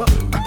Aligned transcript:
Uptown, 0.00 0.37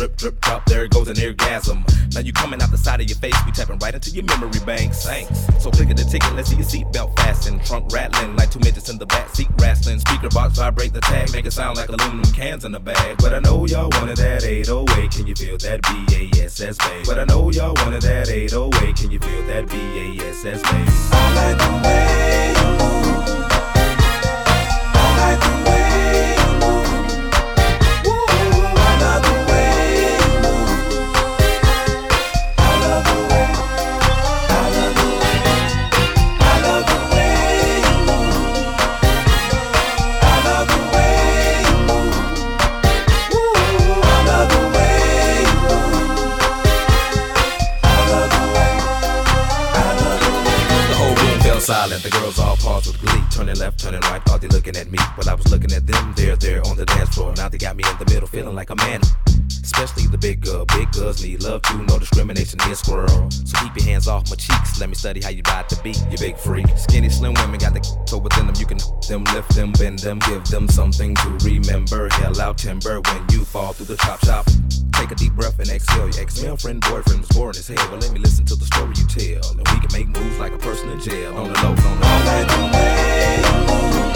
drip, 0.00 0.16
drip, 0.16 0.40
drop. 0.40 0.64
There 0.64 0.88
goes 0.88 1.08
an 1.08 1.22
orgasm. 1.22 1.84
Now 2.14 2.20
you 2.20 2.32
coming 2.32 2.62
out 2.62 2.70
the 2.70 2.78
side 2.78 3.02
of 3.02 3.08
your 3.08 3.18
face. 3.18 3.36
We 3.44 3.52
tapping 3.52 3.78
right 3.80 3.94
into 3.94 4.10
your 4.10 4.24
memory 4.24 4.60
bank. 4.64 4.94
Thanks. 4.94 5.46
So 5.62 5.70
click 5.70 5.90
at 5.90 5.98
the 5.98 6.04
ticket. 6.04 6.34
Let's 6.34 6.48
see 6.48 6.56
your 6.56 6.64
seatbelt 6.64 7.14
fasten. 7.16 7.60
Trunk 7.60 7.92
rattling 7.92 8.34
like 8.34 8.50
two 8.50 8.60
midgets 8.60 8.88
in 8.88 8.96
the 8.96 9.04
back 9.04 9.28
seat 9.34 9.48
wrestling. 9.58 10.00
Speaker 10.00 10.30
box 10.30 10.56
vibrate 10.56 10.94
the 10.94 11.02
tag. 11.02 11.30
Make 11.32 11.44
it 11.44 11.52
sound 11.52 11.76
like 11.76 11.90
aluminum 11.90 12.32
cans 12.32 12.64
in 12.64 12.74
a 12.74 12.80
bag. 12.80 13.18
But 13.18 13.34
I 13.34 13.40
know 13.40 13.66
y'all 13.66 13.90
wanted 13.92 14.16
that 14.16 14.42
808. 14.42 15.10
Can 15.10 15.26
you 15.26 15.34
feel 15.34 15.58
that 15.58 15.82
BASS 15.82 16.78
bass? 16.78 17.06
But 17.06 17.18
I 17.18 17.24
know 17.24 17.50
y'all 17.50 17.74
wanted 17.84 18.00
that 18.02 18.30
808. 18.30 18.96
Can 18.96 19.10
you 19.10 19.18
feel 19.18 19.46
that 19.48 19.66
BASS 19.66 20.62
bass? 20.62 21.10
I 21.12 21.34
like 21.34 21.58
the 21.58 21.88
way 21.88 23.19
especially 59.82 60.10
the 60.10 60.18
big 60.18 60.42
girl. 60.42 60.66
Big 60.66 60.92
girls 60.92 61.24
need 61.24 61.42
love 61.42 61.62
too, 61.62 61.82
no 61.84 61.98
discrimination 61.98 62.60
in 62.68 62.74
squirrel. 62.74 63.30
So 63.30 63.58
keep 63.60 63.74
your 63.76 63.86
hands 63.86 64.08
off 64.08 64.28
my 64.28 64.36
cheeks, 64.36 64.78
let 64.78 64.88
me 64.88 64.94
study 64.94 65.22
how 65.22 65.30
you 65.30 65.42
ride 65.48 65.70
to 65.70 65.82
beat, 65.82 65.98
you 66.10 66.18
big 66.18 66.36
freak. 66.36 66.66
Skinny, 66.76 67.08
slim 67.08 67.32
women 67.34 67.58
got 67.58 67.72
the 67.72 67.80
so 68.06 68.18
within 68.18 68.46
them, 68.46 68.54
you 68.58 68.66
can 68.66 68.78
them, 69.08 69.24
lift 69.32 69.54
them, 69.54 69.72
bend 69.72 70.00
them, 70.00 70.18
give 70.20 70.44
them 70.46 70.68
something 70.68 71.16
to 71.16 71.28
remember. 71.44 72.08
Hell 72.12 72.40
out 72.40 72.58
timber 72.58 73.00
when 73.00 73.24
you 73.30 73.44
fall 73.44 73.72
through 73.72 73.86
the 73.86 73.96
chop 73.96 74.24
shop. 74.24 74.46
Take 74.92 75.10
a 75.12 75.14
deep 75.14 75.32
breath 75.32 75.58
and 75.58 75.70
exhale. 75.70 76.10
Your 76.10 76.20
ex 76.20 76.42
girlfriend, 76.42 76.82
boyfriend 76.82 77.20
was 77.20 77.30
boring 77.30 77.56
as 77.56 77.68
hell. 77.68 77.88
Well, 77.90 78.00
let 78.00 78.12
me 78.12 78.20
listen 78.20 78.44
to 78.46 78.56
the 78.56 78.66
story 78.66 78.92
you 78.96 79.06
tell, 79.06 79.52
and 79.52 79.60
we 79.60 79.80
can 79.80 79.88
make 79.92 80.08
moves 80.08 80.38
like 80.38 80.52
a 80.52 80.58
person 80.58 80.90
in 80.90 81.00
jail. 81.00 81.34
On 81.34 81.50
the 81.50 81.58
low, 81.62 81.70
on 81.70 82.00
the 82.00 82.06
low. 84.04 84.09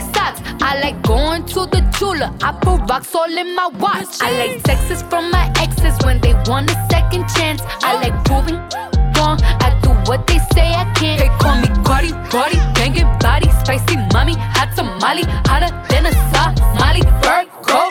Like 0.00 0.14
socks. 0.14 0.40
I 0.62 0.80
like 0.80 1.02
going 1.02 1.44
to 1.46 1.66
the 1.66 1.82
Tula. 1.98 2.34
I 2.42 2.52
put 2.52 2.88
rocks 2.88 3.14
all 3.14 3.30
in 3.30 3.54
my 3.54 3.68
watch. 3.78 4.20
I 4.20 4.30
like 4.38 4.62
texts 4.62 5.02
from 5.08 5.30
my 5.30 5.52
exes 5.56 5.96
when 6.04 6.20
they 6.20 6.34
want 6.46 6.70
a 6.70 6.86
second 6.90 7.28
chance. 7.36 7.62
I 7.82 7.94
like 8.02 8.24
proving 8.24 8.56
wrong. 9.16 9.38
I 9.42 9.78
do 9.82 9.90
what 10.08 10.26
they 10.26 10.38
say 10.54 10.72
I 10.72 10.90
can't. 10.94 11.20
They 11.20 11.28
call 11.38 11.56
me 11.60 11.68
Cardi, 11.84 12.12
Cardi, 12.30 12.56
banging 12.74 13.10
body, 13.18 13.50
spicy 13.60 13.96
mommy, 14.12 14.34
hot 14.36 14.74
tamale, 14.76 15.24
hotter 15.46 15.70
than 15.88 16.06
a 16.06 16.12
Somali. 16.32 17.02
Bird, 17.22 17.48
go, 17.62 17.90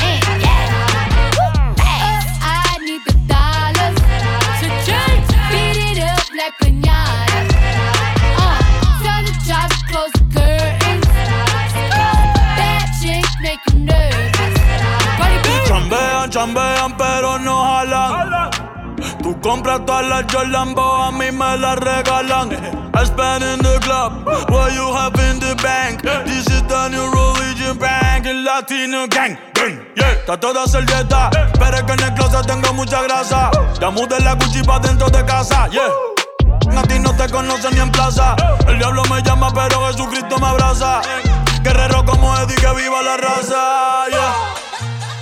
Chambean, 16.41 16.97
pero 16.97 17.37
no 17.37 17.61
jalan. 17.61 18.49
Tú 19.21 19.39
compras 19.41 19.85
todas 19.85 20.03
las 20.07 20.25
Jordan, 20.33 20.73
a 20.75 21.11
mí 21.11 21.31
me 21.31 21.55
las 21.59 21.77
regalan. 21.77 22.49
I 22.95 23.05
spend 23.05 23.43
in 23.43 23.59
the 23.59 23.77
club, 23.81 24.25
what 24.49 24.73
you 24.73 24.91
have 24.91 25.13
in 25.29 25.39
the 25.39 25.53
bank. 25.61 26.01
This 26.01 26.47
is 26.47 26.63
the 26.63 26.89
new 26.89 27.05
religion 27.11 27.77
bank, 27.77 28.25
el 28.25 28.43
latino 28.43 29.05
gang. 29.07 29.37
gang, 29.53 29.85
Yeah, 29.95 30.13
está 30.13 30.39
toda 30.39 30.65
servieta, 30.65 31.29
pero 31.59 31.77
es 31.77 31.83
que 31.83 31.93
en 31.93 31.99
el 31.99 32.13
closet 32.15 32.47
tengo 32.47 32.73
mucha 32.73 33.03
grasa. 33.03 33.51
Ya 33.79 33.91
mudé 33.91 34.19
la 34.21 34.33
Gucci 34.33 34.63
pa' 34.63 34.79
dentro 34.79 35.11
de 35.11 35.23
casa, 35.23 35.67
yeah. 35.69 35.91
A 36.75 36.81
ti 36.87 36.97
no 36.97 37.15
te 37.15 37.29
conocen 37.29 37.75
ni 37.75 37.81
en 37.81 37.91
plaza. 37.91 38.35
El 38.67 38.79
diablo 38.79 39.03
me 39.11 39.21
llama, 39.21 39.51
pero 39.53 39.85
Jesucristo 39.85 40.39
me 40.39 40.47
abraza. 40.47 41.01
Guerrero 41.61 42.03
como 42.03 42.35
Eddie, 42.39 42.55
que 42.55 42.73
viva 42.73 43.03
la 43.03 43.17
raza. 43.17 44.07
Yeah. 44.09 44.60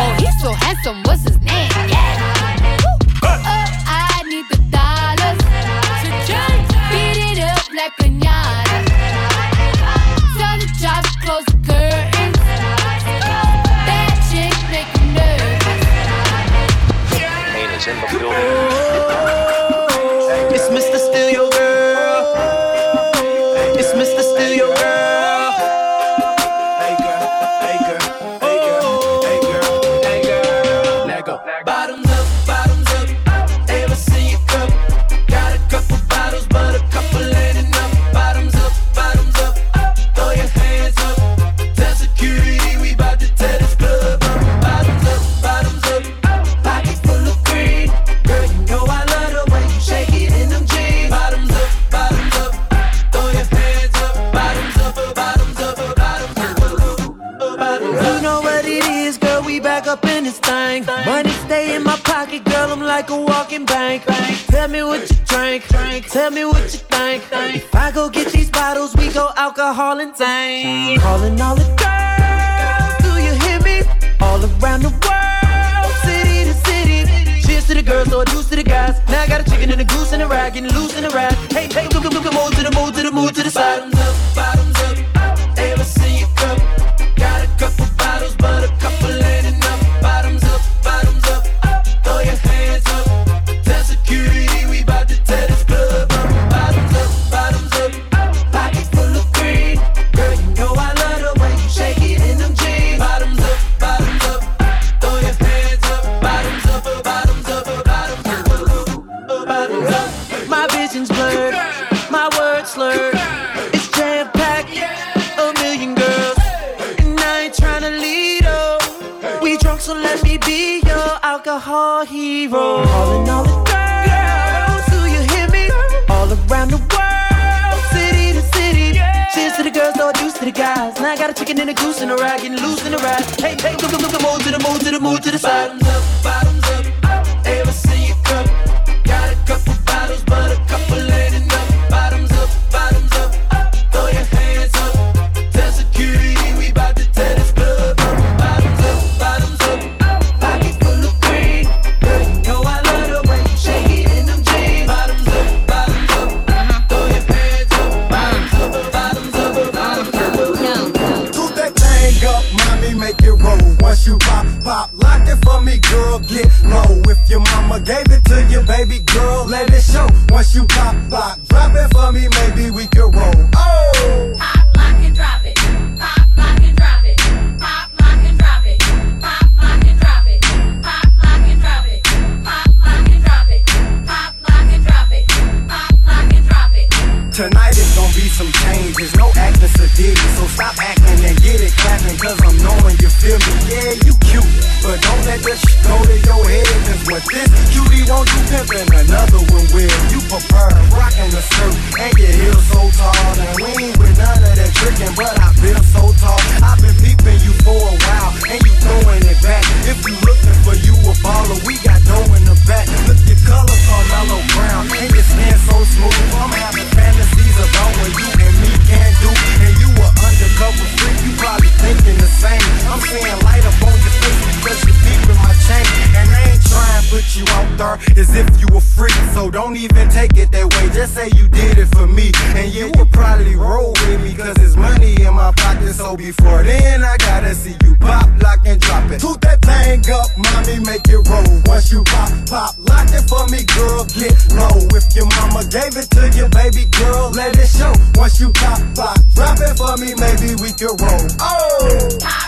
Oh, 0.00 0.14
he's 0.18 0.40
so 0.40 0.52
handsome. 0.52 1.02
What's 1.04 1.22
his 1.22 1.37
Calling 71.00 71.40
all 71.40 71.54
the 71.54 71.64
girls, 71.78 72.94
do 73.04 73.10
you 73.22 73.32
hear 73.44 73.60
me? 73.60 73.82
All 74.20 74.40
around 74.58 74.82
the 74.82 74.92
world, 75.06 75.92
city 76.04 76.44
to 76.44 76.54
city. 76.66 77.00
Cheers 77.46 77.66
to 77.68 77.74
the 77.74 77.82
girls, 77.82 78.12
or 78.12 78.24
juice 78.24 78.48
to 78.50 78.56
the 78.56 78.64
guys. 78.64 79.00
Now 79.08 79.22
I 79.22 79.28
got 79.28 79.40
a 79.40 79.50
chicken 79.50 79.70
and 79.70 79.80
a 79.80 79.84
goose 79.84 80.12
and 80.12 80.22
a 80.22 80.26
rag, 80.26 80.54
getting 80.54 80.72
loose 80.72 80.96
in 80.98 81.04
a 81.04 81.10
rag. 81.10 81.37
Chicken 131.38 131.60
and 131.60 131.70
a 131.70 131.74
goose 131.74 132.02
and 132.02 132.10
a 132.10 132.16
rag, 132.16 132.42
getting 132.42 132.58
loose 132.58 132.84
in 132.84 132.90
the 132.90 132.98
rag. 132.98 133.22
Hey, 133.40 133.54
hey, 133.60 133.76
come, 133.76 133.90
come, 133.90 134.00
come, 134.00 134.22
move 134.22 134.42
to 134.42 134.50
the 134.50 134.58
move 134.58 134.80
to 134.80 134.90
the 134.90 135.00
move 135.00 135.20
to 135.20 135.30
the 135.30 135.38
side. 135.38 135.87
And 232.88 232.96
you 232.96 233.04
probably 233.12 233.54
roll 233.54 233.92
with 233.92 234.22
me 234.22 234.30
because 234.32 234.54
there's 234.54 234.76
money 234.76 235.12
in 235.20 235.34
my 235.34 235.52
pocket. 235.52 235.92
So 235.92 236.16
before 236.16 236.62
then, 236.62 237.04
I 237.04 237.18
gotta 237.18 237.54
see 237.54 237.76
you 237.84 237.94
pop, 237.96 238.24
lock, 238.40 238.60
and 238.64 238.80
drop 238.80 239.10
it. 239.10 239.20
Toot 239.20 239.40
that 239.42 239.60
thing 239.60 240.00
up, 240.08 240.32
mommy, 240.40 240.80
make 240.88 241.04
it 241.04 241.20
roll. 241.28 241.60
Once 241.66 241.92
you 241.92 242.02
pop, 242.04 242.32
pop, 242.48 242.74
lock 242.88 243.08
it 243.12 243.28
for 243.28 243.44
me, 243.52 243.60
girl, 243.76 244.08
get 244.16 244.32
low. 244.56 244.88
If 244.96 245.04
your 245.14 245.28
mama 245.36 245.68
gave 245.68 246.00
it 246.00 246.08
to 246.16 246.32
you, 246.32 246.48
baby 246.48 246.88
girl, 246.96 247.30
let 247.36 247.58
it 247.58 247.68
show. 247.68 247.92
Once 248.16 248.40
you 248.40 248.52
pop, 248.52 248.80
pop, 248.96 249.20
drop 249.36 249.60
it 249.60 249.76
for 249.76 249.92
me, 250.00 250.16
maybe 250.16 250.56
we 250.56 250.72
can 250.72 250.96
roll. 250.96 251.28
Oh! 251.44 252.47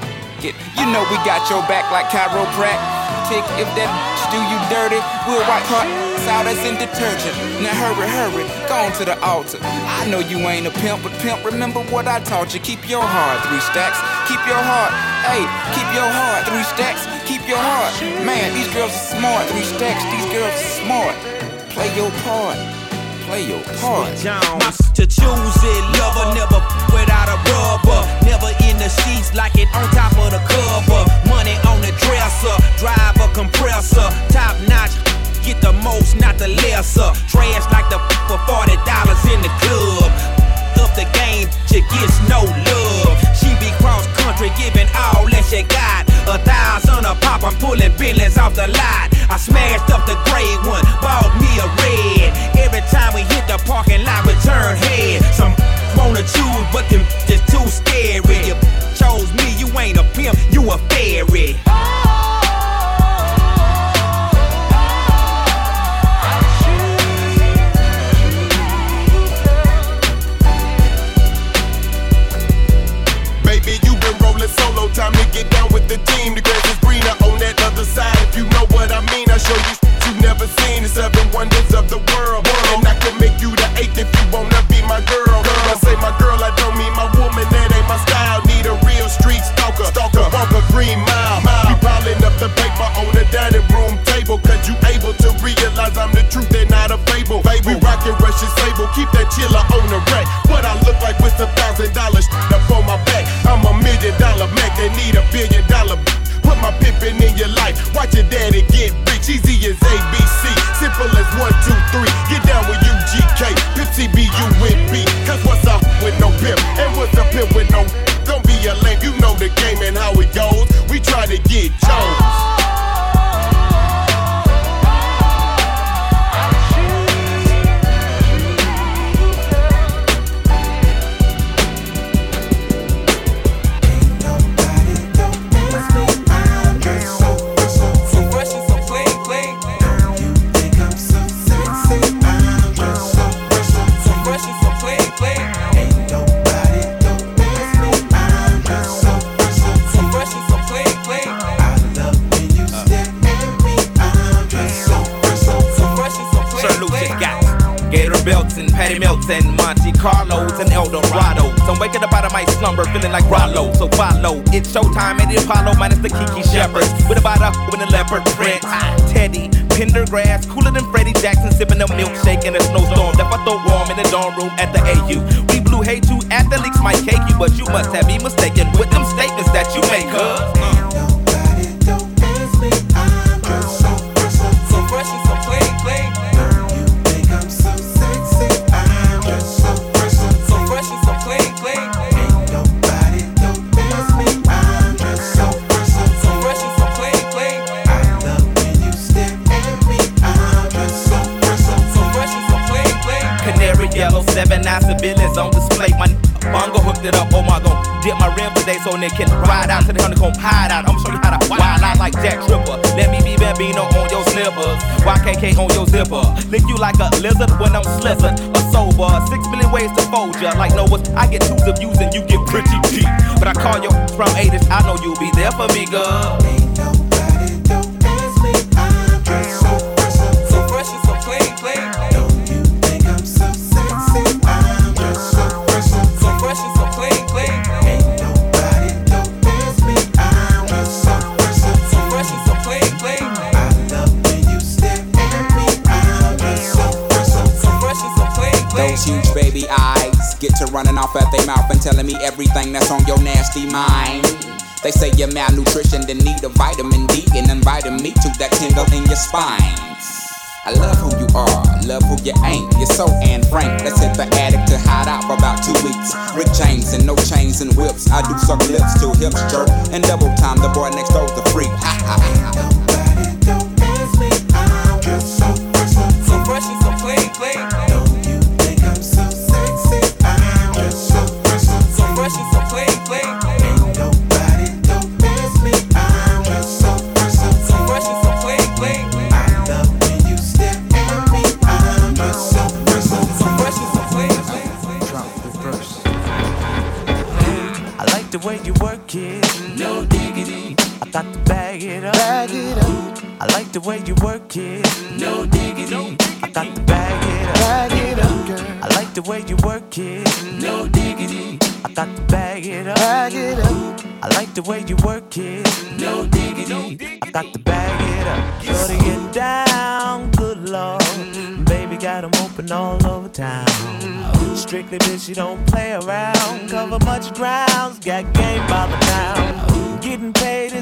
You 0.43 0.85
know 0.89 1.05
we 1.09 1.17
got 1.21 1.45
your 1.49 1.61
back 1.69 1.91
like 1.91 2.09
chiropractic. 2.09 3.45
If 3.61 3.69
that 3.77 3.89
do 4.33 4.39
you 4.49 4.57
dirty, 4.73 4.97
we'll 5.29 5.45
wipe 5.47 5.63
her 5.69 6.11
out 6.29 6.45
as 6.45 6.57
in 6.65 6.75
detergent. 6.75 7.35
Now 7.61 7.73
hurry, 7.73 8.07
hurry, 8.07 8.45
go 8.67 8.75
on 8.75 8.91
to 8.97 9.05
the 9.05 9.17
altar. 9.21 9.59
I 9.61 10.07
know 10.09 10.19
you 10.19 10.37
ain't 10.49 10.67
a 10.67 10.71
pimp, 10.71 11.03
but 11.03 11.11
pimp, 11.19 11.43
remember 11.45 11.81
what 11.93 12.07
I 12.07 12.19
taught 12.19 12.53
you. 12.53 12.59
Keep 12.59 12.89
your 12.89 13.01
heart, 13.01 13.45
three 13.47 13.59
stacks. 13.59 13.99
Keep 14.29 14.41
your 14.47 14.57
heart, 14.57 14.91
hey, 15.29 15.43
keep 15.75 15.89
your 15.93 16.09
heart, 16.09 16.47
three 16.47 16.63
stacks. 16.63 17.05
Keep 17.27 17.47
your 17.47 17.61
heart. 17.61 17.93
Man, 18.25 18.53
these 18.53 18.71
girls 18.73 18.91
are 18.91 19.17
smart, 19.17 19.45
three 19.47 19.63
stacks. 19.63 20.03
These 20.09 20.31
girls 20.33 20.53
are 20.53 20.67
smart. 20.81 21.15
Play 21.69 21.95
your 21.95 22.11
part. 22.23 22.80
Play 23.31 23.47
your 23.47 23.63
part. 23.79 24.11
My 24.59 24.75
to 24.91 25.07
choose 25.07 25.59
it, 25.63 25.83
lover, 25.95 26.35
never 26.35 26.59
without 26.91 27.31
a 27.31 27.39
rubber. 27.47 28.03
Never 28.27 28.51
in 28.67 28.75
the 28.75 28.91
sheets 28.91 29.33
like 29.33 29.55
it 29.55 29.71
on 29.71 29.87
top 29.95 30.11
of 30.19 30.35
the 30.35 30.41
cover. 30.51 31.07
Money 31.31 31.55
on 31.63 31.79
the 31.79 31.95
dresser, 32.03 32.51
drive 32.75 33.15
a 33.23 33.31
compressor, 33.31 34.03
top 34.35 34.59
notch. 34.67 34.91
Get 35.47 35.61
the 35.61 35.71
most, 35.79 36.19
not 36.19 36.37
the 36.37 36.49
lesser. 36.59 37.07
Trash 37.31 37.63
like 37.71 37.87
the 37.87 38.03
f- 38.03 38.27
for 38.27 38.39
forty 38.51 38.75
dollars 38.83 39.23
in 39.23 39.39
the 39.39 39.51
club. 39.63 40.11
Up 40.83 40.91
the 40.99 41.07
game, 41.15 41.47
she 41.71 41.79
gets 41.87 42.19
no 42.27 42.43
love. 42.43 43.15
She 43.39 43.47
be 43.63 43.71
cross 43.79 44.05
country, 44.19 44.51
giving 44.59 44.91
all 44.91 45.23
that 45.31 45.47
she 45.47 45.63
got. 45.71 46.10
A 46.27 46.37
thousand 46.37 47.05
a 47.05 47.15
pop, 47.15 47.43
I'm 47.43 47.55
pulling 47.55 47.91
billions 47.97 48.37
off 48.37 48.55
the 48.55 48.67
lot. 48.67 49.09
I 49.29 49.37
smashed 49.37 49.89
up 49.89 50.05
the 50.05 50.15
gray 50.29 50.47
one, 50.69 50.83
bought 51.01 51.31
me 51.41 51.49
a 51.59 51.67
red. 51.81 52.31
Every 52.57 52.81
time 52.91 53.13
we 53.13 53.21
hit 53.21 53.47
the 53.47 53.57
parking 53.65 54.03
lot, 54.03 54.25
we 54.25 54.33
turn 54.43 54.77
head. 54.77 55.23
Some 55.33 55.55
wanna 55.97 56.21
choose, 56.21 56.65
but 56.71 56.87
them 56.89 57.03
just 57.27 57.47
too 57.47 57.65
scary. 57.67 58.37
You 58.47 58.55
chose 58.95 59.33
me, 59.33 59.55
you 59.57 59.67
ain't 59.79 59.97
a 59.97 60.03
pimp, 60.13 60.37
you 60.51 60.69
a 60.71 60.77
fairy. 60.89 61.57
Solo. 74.59 74.87
Time 74.93 75.13
to 75.13 75.25
get 75.31 75.49
down 75.49 75.69
with 75.71 75.87
the 75.87 75.97
team. 76.11 76.35
The 76.35 76.41
grass 76.41 76.63
is 76.67 76.79
greener 76.79 77.15
on 77.23 77.39
that 77.39 77.55
other 77.63 77.85
side. 77.85 78.15
If 78.27 78.37
you 78.37 78.45
know 78.55 78.65
what 78.75 78.91
I 78.91 79.01
mean, 79.11 79.29
I 79.31 79.37
show 79.37 79.55
you 79.55 79.75
you 80.11 80.13
never 80.21 80.47
seen 80.59 80.83
the 80.83 80.89
seven 80.89 81.23
wonders 81.31 81.71
of 81.73 81.87
the 81.87 81.99
world. 82.11 82.43
And 82.75 82.83
I 82.83 82.95
can 82.99 83.15
make 83.21 83.39
you 83.39 83.55
the 83.55 83.67
eighth 83.79 83.97
if 83.97 84.09
you 84.11 84.25
wanna 84.33 84.59
be 84.67 84.81
my 84.83 84.99
girl. 85.07 85.39
I 85.71 85.75
say 85.79 85.95
my 86.03 86.11
girl, 86.19 86.35
I 86.43 86.51
don't 86.59 86.75
mean 86.75 86.91
my 86.99 87.07
woman. 87.15 87.47
That 87.47 87.71
ain't 87.71 87.87
my 87.87 87.95
style. 88.03 88.43
Need 88.43 88.67
a 88.67 88.75
real 88.83 89.07
street 89.07 89.39
stalker. 89.39 89.87
Stalker, 89.87 90.25
walk 90.35 90.51
a 90.51 90.61
green 90.73 90.99
mile. 90.99 91.39
We 91.71 91.75
piling 91.79 92.19
up 92.27 92.35
the 92.43 92.49
paper 92.59 92.87
on 92.99 93.07
the 93.15 93.23
dining 93.31 93.63
room 93.71 93.95
table. 94.03 94.35
Cause 94.43 94.67
you 94.67 94.75
able 94.91 95.15
to 95.15 95.29
realize 95.39 95.95
I'm 95.95 96.11
the 96.11 96.27
truth 96.27 96.51
and 96.51 96.69
not 96.69 96.91
a 96.91 96.99
fable. 97.07 97.39
Baby, 97.41 97.79
rockin' 97.79 98.17
Russian 98.19 98.51
sable. 98.59 98.91
Keep 98.91 99.15
that 99.15 99.31
chiller 99.31 99.63
on 99.63 99.85
the 99.87 99.99
rack. 100.11 100.27
What 100.51 100.65
I 100.67 100.75
look 100.83 100.99
like 100.99 101.19
with 101.23 101.39
a 101.39 101.47
thousand 101.55 101.93
dollars 101.95 102.27
I'm 104.11 104.19
dollar 104.19 104.51
Mac. 104.55 104.75
They 104.77 104.89
need 104.99 105.15
a 105.15 105.23
billion 105.31 105.63
dollar. 105.67 105.95
Put 106.43 106.57
my 106.59 106.71
pimpin' 106.83 107.21
in 107.21 107.37
your 107.37 107.47
life. 107.55 107.77
Watch 107.95 108.15
your 108.15 108.27
daddy 108.27 108.63
get 108.67 108.91
rich. 109.07 109.29
Easy 109.29 109.55
as 109.69 109.79
ABC. 109.79 110.43
Simple 110.75 111.11
as 111.15 111.29
one, 111.39 111.53
two, 111.63 111.77
three. 111.95 112.11
Get 112.27 112.43
down 112.43 112.67
with 112.67 112.79
UGK. 112.83 113.55
Pimp 113.75 113.89
CBU 113.95 114.45
with 114.59 114.79
B. 114.91 115.05
Cause 115.25 115.43
what's 115.45 115.65
up 115.67 115.81
with 116.03 116.17
no 116.19 116.29
pimp? 116.43 116.59
And 116.79 116.91
what's 116.97 117.15
a 117.15 117.23
pimp 117.31 117.55
with 117.55 117.69
no? 117.71 117.85
Don't 118.25 118.43
be 118.45 118.55
a 118.67 118.75
lame. 118.83 118.99
You 119.01 119.15
know 119.19 119.33
the 119.35 119.49
game 119.55 119.79
and 119.81 119.97
how 119.97 120.11
it 120.19 120.33
goes. 120.33 120.67
We 120.89 120.99
try 120.99 121.25
to 121.25 121.37
get 121.47 121.71
Those 248.81 249.05
huge 249.05 249.29
baby 249.35 249.69
eyes 249.69 250.33
get 250.39 250.55
to 250.57 250.65
running 250.73 250.97
off 250.97 251.15
at 251.15 251.29
their 251.31 251.45
mouth 251.45 251.69
and 251.69 251.79
telling 251.79 252.07
me 252.07 252.15
everything 252.17 252.73
that's 252.73 252.89
on 252.89 253.05
your 253.05 253.21
nasty 253.21 253.69
mind. 253.69 254.25
They 254.81 254.89
say 254.89 255.11
you're 255.13 255.31
malnutrition, 255.31 256.01
then 256.09 256.17
need 256.17 256.43
a 256.43 256.49
vitamin 256.49 257.05
D 257.05 257.21
and 257.35 257.45
inviting 257.51 258.01
me 258.01 258.09
to 258.09 258.29
that 258.41 258.49
tingle 258.57 258.89
in 258.89 259.05
your 259.05 259.21
spine. 259.21 259.61
I 260.65 260.73
love 260.73 260.97
who 260.97 261.13
you 261.21 261.29
are, 261.37 261.61
love 261.85 262.01
who 262.09 262.17
you 262.25 262.33
ain't. 262.41 262.73
You're 262.81 262.89
so 262.89 263.05
and 263.21 263.45
frank. 263.53 263.85
Let's 263.85 264.01
hit 264.01 264.17
the 264.17 264.25
attic 264.33 264.65
to 264.73 264.77
hide 264.81 265.05
out 265.07 265.29
for 265.29 265.37
about 265.37 265.61
two 265.61 265.77
weeks. 265.85 266.17
Rick 266.33 266.49
James 266.57 266.93
and 266.97 267.05
no 267.05 267.13
chains 267.15 267.61
and 267.61 267.69
whips. 267.77 268.09
I 268.09 268.25
do 268.25 268.33
suck 268.41 268.65
lips 268.65 268.97
till 268.97 269.13
hips 269.13 269.45
jerk. 269.53 269.69
And 269.93 270.01
double 270.03 270.33
time, 270.41 270.57
the 270.57 270.73
boy 270.73 270.89
next 270.89 271.13
door's 271.13 271.29
a 271.37 271.45
freak. 271.53 271.69
Ha 271.69 271.93
ha 272.01 272.17
ha. 272.17 273.00
Got 301.11 301.33
to 301.33 301.39
bag 301.39 301.83
it 301.83 302.03
up. 302.05 302.13
Bag 302.13 302.49
it 302.51 302.77
up. 302.77 303.41
I 303.41 303.45
like 303.53 303.71
the 303.71 303.81
way 303.81 304.01
you 304.05 304.15
work 304.23 304.55
it. 304.55 304.85
No 305.19 305.45
diggity. 305.45 306.17
I 306.41 306.49
got 306.49 306.73
to 306.73 306.81
bag 306.83 307.23
it 307.27 307.49
up. 307.49 307.55
Bag 307.55 307.91
it 307.91 308.19
up, 308.19 308.47
girl. 308.47 308.59
I 308.81 308.87
like 308.95 309.13
the 309.13 309.21
way 309.23 309.43
you 309.47 309.57
work 309.63 309.97
it. 309.97 310.27
No 310.61 310.87
diggity. 310.87 311.59
I 311.83 311.91
got 311.93 312.15
to 312.15 312.21
bag 312.23 312.65
it 312.65 312.87
up. 312.87 312.95
Bag 312.95 313.33
it 313.33 313.59
up. 313.59 313.99
I 314.23 314.27
like 314.35 314.53
the 314.53 314.61
way 314.61 314.85
you 314.87 314.95
work 315.03 315.37
it. 315.37 315.67
No 315.99 316.25
diggity. 316.27 317.19
I 317.21 317.29
got 317.31 317.51
to 317.53 317.59
bag 317.59 318.19
it 318.19 318.27
up. 318.27 318.63
Shorty 318.63 318.97
get 319.03 319.33
down, 319.33 320.31
good 320.31 320.69
lord. 320.69 321.03
Baby 321.65 321.97
got 321.97 322.23
'em 322.23 322.31
open 322.45 322.71
all 322.71 323.05
over 323.05 323.27
town. 323.27 323.67
Strictly 324.55 324.99
bitch, 324.99 325.27
you 325.27 325.35
don't 325.35 325.65
play 325.67 325.93
around. 325.93 326.69
Cover 326.69 326.99
much 327.03 327.33
grounds, 327.33 327.99
got 327.99 328.31
game 328.33 328.65
by 328.67 328.85
the 328.87 328.97
pound. 329.07 330.01
Getting 330.01 330.33
paid 330.33 330.70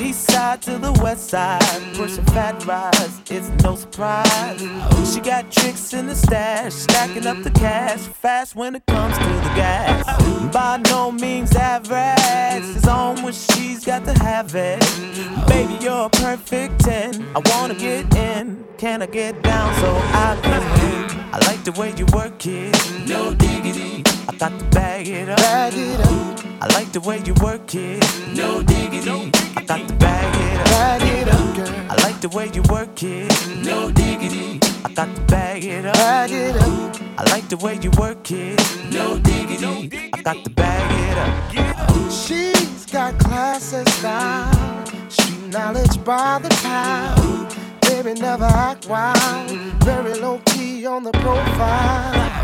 East 0.00 0.30
side 0.30 0.60
to 0.62 0.78
the 0.78 0.92
west 1.02 1.28
side, 1.30 1.60
pushing 1.94 2.24
fat 2.26 2.64
rides, 2.66 3.20
it's 3.30 3.48
no 3.62 3.76
surprise. 3.76 4.60
She 5.12 5.20
got 5.20 5.50
tricks 5.50 5.92
in 5.92 6.06
the 6.06 6.14
stash, 6.14 6.72
stacking 6.72 7.26
up 7.26 7.42
the 7.42 7.50
cash, 7.50 8.00
fast 8.00 8.56
when 8.56 8.74
it 8.74 8.84
comes 8.86 9.16
to 9.18 9.24
the 9.24 9.52
gas. 9.54 10.52
By 10.52 10.80
no 10.88 11.12
means 11.12 11.54
average, 11.54 12.76
it's 12.76 12.86
on 12.86 13.22
when 13.22 13.32
she's 13.32 13.84
got 13.84 14.04
to 14.04 14.12
have 14.22 14.54
it. 14.54 14.80
Baby, 15.48 15.78
you're 15.80 16.06
a 16.06 16.10
perfect 16.10 16.80
10. 16.80 17.26
I 17.36 17.42
wanna 17.50 17.74
get 17.74 18.14
in, 18.16 18.64
can 18.78 19.02
I 19.02 19.06
get 19.06 19.42
down 19.42 19.74
so 19.76 19.94
I 19.94 20.38
can? 20.42 21.30
I 21.32 21.38
like 21.46 21.64
the 21.64 21.72
way 21.72 21.92
you 21.96 22.06
work 22.12 22.46
it, 22.46 22.74
no 23.08 23.34
diggity. 23.34 24.02
I 24.28 24.36
got 24.36 24.58
to 24.58 24.64
bag 24.66 25.08
it 25.08 25.28
up. 25.28 25.38
Bag 25.38 25.74
it 25.74 26.00
up. 26.00 26.33
I 26.64 26.66
like 26.68 26.92
the 26.92 27.00
way 27.00 27.20
you 27.26 27.34
work 27.42 27.74
it. 27.74 28.02
No 28.34 28.62
diggity. 28.62 29.30
I 29.54 29.64
got 29.64 29.86
to 29.86 29.94
bag 29.96 30.34
it 30.34 30.60
up. 30.60 30.66
Bag 30.66 31.02
it 31.02 31.28
up, 31.28 31.56
girl. 31.56 31.90
I 31.90 31.94
like 32.02 32.20
the 32.22 32.30
way 32.30 32.50
you 32.54 32.62
work 32.70 33.02
it. 33.02 33.30
No 33.62 33.90
diggity. 33.90 34.60
I 34.82 34.90
got 34.94 35.14
to 35.14 35.20
bag 35.24 35.62
it 35.62 35.84
up. 35.84 35.92
Bag 35.92 36.30
it 36.30 36.56
up. 36.56 36.96
I 37.18 37.24
like 37.24 37.50
the 37.50 37.58
way 37.58 37.78
you 37.82 37.90
work 37.98 38.30
it. 38.30 38.58
No 38.90 39.18
diggity. 39.18 40.10
I 40.14 40.22
got 40.22 40.42
to 40.42 40.48
bag 40.48 40.88
it 41.04 41.18
up. 41.18 42.10
She's 42.10 42.86
got 42.86 43.18
class 43.18 43.74
and 43.74 43.86
style. 43.90 44.86
Street 45.10 45.52
knowledge 45.52 46.02
by 46.02 46.38
the 46.38 46.48
pound. 46.62 47.54
Baby 47.82 48.18
never 48.18 48.44
act 48.44 48.88
wild. 48.88 49.50
Very 49.84 50.14
low 50.14 50.40
key 50.46 50.86
on 50.86 51.02
the 51.02 51.12
profile. 51.12 52.43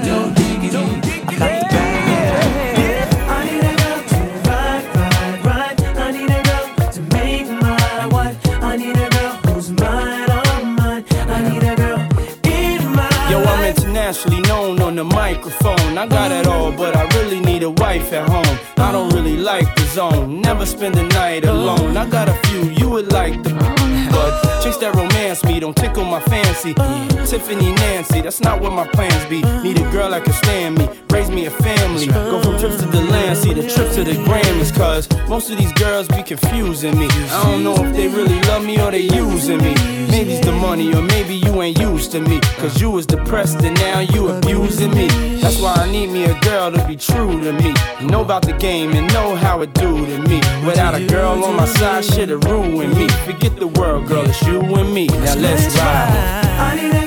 I 16.01 16.07
got 16.07 16.31
it 16.31 16.47
all, 16.47 16.71
but 16.71 16.95
I 16.95 17.03
really 17.19 17.39
need 17.39 17.61
a 17.61 17.69
wife 17.69 18.11
at 18.11 18.27
home. 18.27 18.57
I 18.77 18.91
don't 18.91 19.13
really 19.13 19.37
like 19.37 19.67
the 19.75 19.83
zone. 19.83 20.41
Never 20.41 20.65
spend 20.65 20.95
the 20.95 21.03
night 21.03 21.45
alone. 21.45 21.95
I 21.95 22.09
got 22.09 22.27
a 22.27 22.33
few 22.47 22.63
you 22.71 22.89
would 22.89 23.11
like 23.11 23.43
the 23.43 23.80
chicks 24.61 24.77
that 24.77 24.93
romance 24.95 25.43
me 25.43 25.59
don't 25.59 25.75
tickle 25.75 26.05
my 26.05 26.19
fancy. 26.21 26.73
Tiffany 27.25 27.73
Nancy, 27.73 28.21
that's 28.21 28.41
not 28.41 28.61
what 28.61 28.73
my 28.73 28.87
plans 28.87 29.25
be. 29.25 29.41
Need 29.63 29.79
a 29.79 29.91
girl 29.91 30.09
that 30.11 30.23
can 30.23 30.33
stand 30.33 30.77
me, 30.77 30.89
raise 31.09 31.29
me 31.29 31.45
a 31.45 31.51
family. 31.51 32.07
Go 32.07 32.41
from 32.41 32.57
trips 32.59 32.79
to 32.81 32.87
the 32.87 33.01
land, 33.01 33.37
see 33.37 33.53
the 33.53 33.67
trips 33.67 33.95
to 33.95 34.03
the 34.03 34.13
Grammys. 34.27 34.75
Cause 34.75 35.07
most 35.27 35.49
of 35.49 35.57
these 35.57 35.73
girls 35.73 36.07
be 36.07 36.23
confusing 36.23 36.97
me. 36.97 37.07
I 37.29 37.43
don't 37.43 37.63
know 37.63 37.75
if 37.75 37.95
they 37.95 38.07
really 38.07 38.39
love 38.41 38.65
me 38.65 38.79
or 38.81 38.91
they 38.91 39.01
using 39.01 39.57
me. 39.57 39.73
Maybe 40.11 40.33
it's 40.33 40.45
the 40.45 40.51
money, 40.51 40.93
or 40.93 41.01
maybe 41.01 41.35
you 41.35 41.61
ain't 41.61 41.79
used 41.79 42.11
to 42.11 42.19
me. 42.19 42.39
Cause 42.57 42.81
you 42.81 42.91
was 42.91 43.05
depressed 43.05 43.61
and 43.61 43.75
now 43.79 43.99
you 43.99 44.29
abusing 44.29 44.93
me. 44.93 45.07
That's 45.41 45.59
why 45.59 45.73
I 45.73 45.91
need 45.91 46.07
me 46.07 46.25
a 46.25 46.39
girl 46.41 46.71
to 46.71 46.85
be 46.87 46.95
true 46.95 47.41
to 47.41 47.53
me. 47.53 47.73
Know 48.01 48.21
about 48.21 48.43
the 48.43 48.53
game 48.53 48.91
and 48.91 49.11
know 49.13 49.35
how 49.35 49.61
it 49.61 49.73
do 49.73 50.05
to 50.05 50.17
me. 50.27 50.41
Without 50.65 50.95
a 50.95 51.05
girl 51.07 51.43
on 51.43 51.55
my 51.55 51.65
side, 51.65 52.05
shit'll 52.05 52.39
ruin 52.39 52.89
me. 52.95 53.07
Forget 53.25 53.55
the 53.57 53.67
world, 53.67 54.00
girl, 54.05 54.29
it's 54.29 54.41
you 54.43 54.59
and 54.61 54.93
me. 54.93 55.07
Now 55.07 55.35
let's 55.35 55.75
ride. 55.77 57.00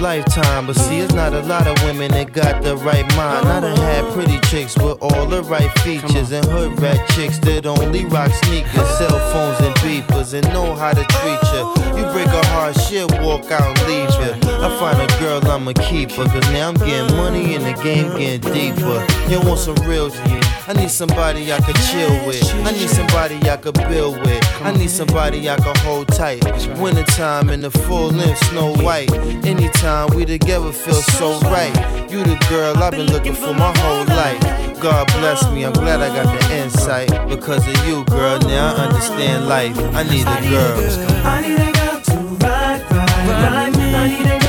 Lifetime, 0.00 0.66
but 0.66 0.76
see, 0.76 0.98
it's 0.98 1.12
not 1.12 1.32
a 1.32 1.40
lot 1.40 1.66
of 1.66 1.80
women 1.84 2.10
that 2.12 2.32
got 2.32 2.62
the 2.62 2.76
right 2.78 3.06
mind. 3.16 3.46
I 3.46 3.60
done 3.60 3.76
had 3.76 4.04
pretty 4.12 4.38
chicks 4.48 4.76
with 4.76 4.98
all 5.00 5.26
the 5.26 5.42
right 5.42 5.70
features, 5.80 6.32
and 6.32 6.44
hood 6.46 6.80
rat 6.80 6.98
chicks 7.10 7.38
that 7.40 7.66
only 7.66 8.04
rock 8.06 8.32
sneakers, 8.44 8.88
cell 8.98 9.18
phones, 9.32 9.60
and 9.60 9.74
beepers, 9.76 10.32
and 10.34 10.46
know 10.52 10.74
how 10.74 10.92
to 10.92 11.04
treat 11.04 11.42
you. 11.52 11.62
You 11.98 12.04
break 12.12 12.28
a 12.28 12.46
heart, 12.48 12.76
she'll 12.80 13.08
walk 13.20 13.50
out 13.50 13.62
and 13.62 13.88
leave 13.88 14.10
you. 14.22 14.32
I 14.64 14.68
find 14.78 15.00
a 15.00 15.20
girl, 15.20 15.40
I'ma 15.46 15.72
keep 15.72 16.10
her, 16.12 16.24
cause 16.24 16.50
now 16.52 16.68
I'm 16.68 16.74
getting 16.74 17.16
money 17.16 17.54
and 17.54 17.64
the 17.64 17.74
game 17.82 18.08
getting 18.16 18.52
deeper. 18.52 19.04
You 19.28 19.40
want 19.46 19.60
some 19.60 19.76
real 19.86 20.10
shit? 20.10 20.44
I 20.68 20.72
need 20.72 20.90
somebody 20.90 21.52
I 21.52 21.60
could 21.60 21.76
chill 21.90 22.26
with. 22.26 22.44
I 22.64 22.72
need 22.72 22.88
somebody 22.88 23.36
I 23.50 23.56
could 23.56 23.74
build 23.88 24.18
with. 24.20 24.44
I 24.62 24.72
need 24.72 24.90
somebody 24.90 25.50
I 25.50 25.56
could 25.56 25.76
hold 25.78 26.08
tight. 26.08 26.44
Wintertime 26.78 27.50
in 27.50 27.60
the 27.60 27.70
full 27.70 28.10
length, 28.10 28.38
snow 28.50 28.74
white. 28.76 29.10
Anytime 29.44 29.89
we 30.14 30.24
together 30.24 30.72
feel 30.72 31.02
so 31.18 31.38
right. 31.40 31.74
You 32.10 32.22
the 32.22 32.36
girl 32.48 32.76
I've 32.76 32.92
been 32.92 33.10
looking 33.12 33.34
for 33.34 33.52
my 33.52 33.72
whole 33.78 34.04
life. 34.04 34.40
God 34.80 35.06
bless 35.08 35.44
me, 35.52 35.64
I'm 35.64 35.72
glad 35.72 36.00
I 36.00 36.08
got 36.14 36.28
the 36.38 36.56
insight. 36.56 37.10
Because 37.28 37.66
of 37.66 37.86
you, 37.86 38.04
girl, 38.04 38.38
now 38.40 38.74
I 38.74 38.86
understand 38.86 39.48
life. 39.48 39.76
I 39.94 40.02
need 40.04 40.22
a 40.22 40.40
girl. 40.48 40.78
I 41.26 41.40
need 41.40 41.58
a 41.58 41.72
girl 41.72 42.00
to 42.00 42.16
ride, 42.44 42.82
ride, 42.92 43.26
ride. 43.28 43.76
I 43.76 44.08
need 44.08 44.26
a 44.26 44.39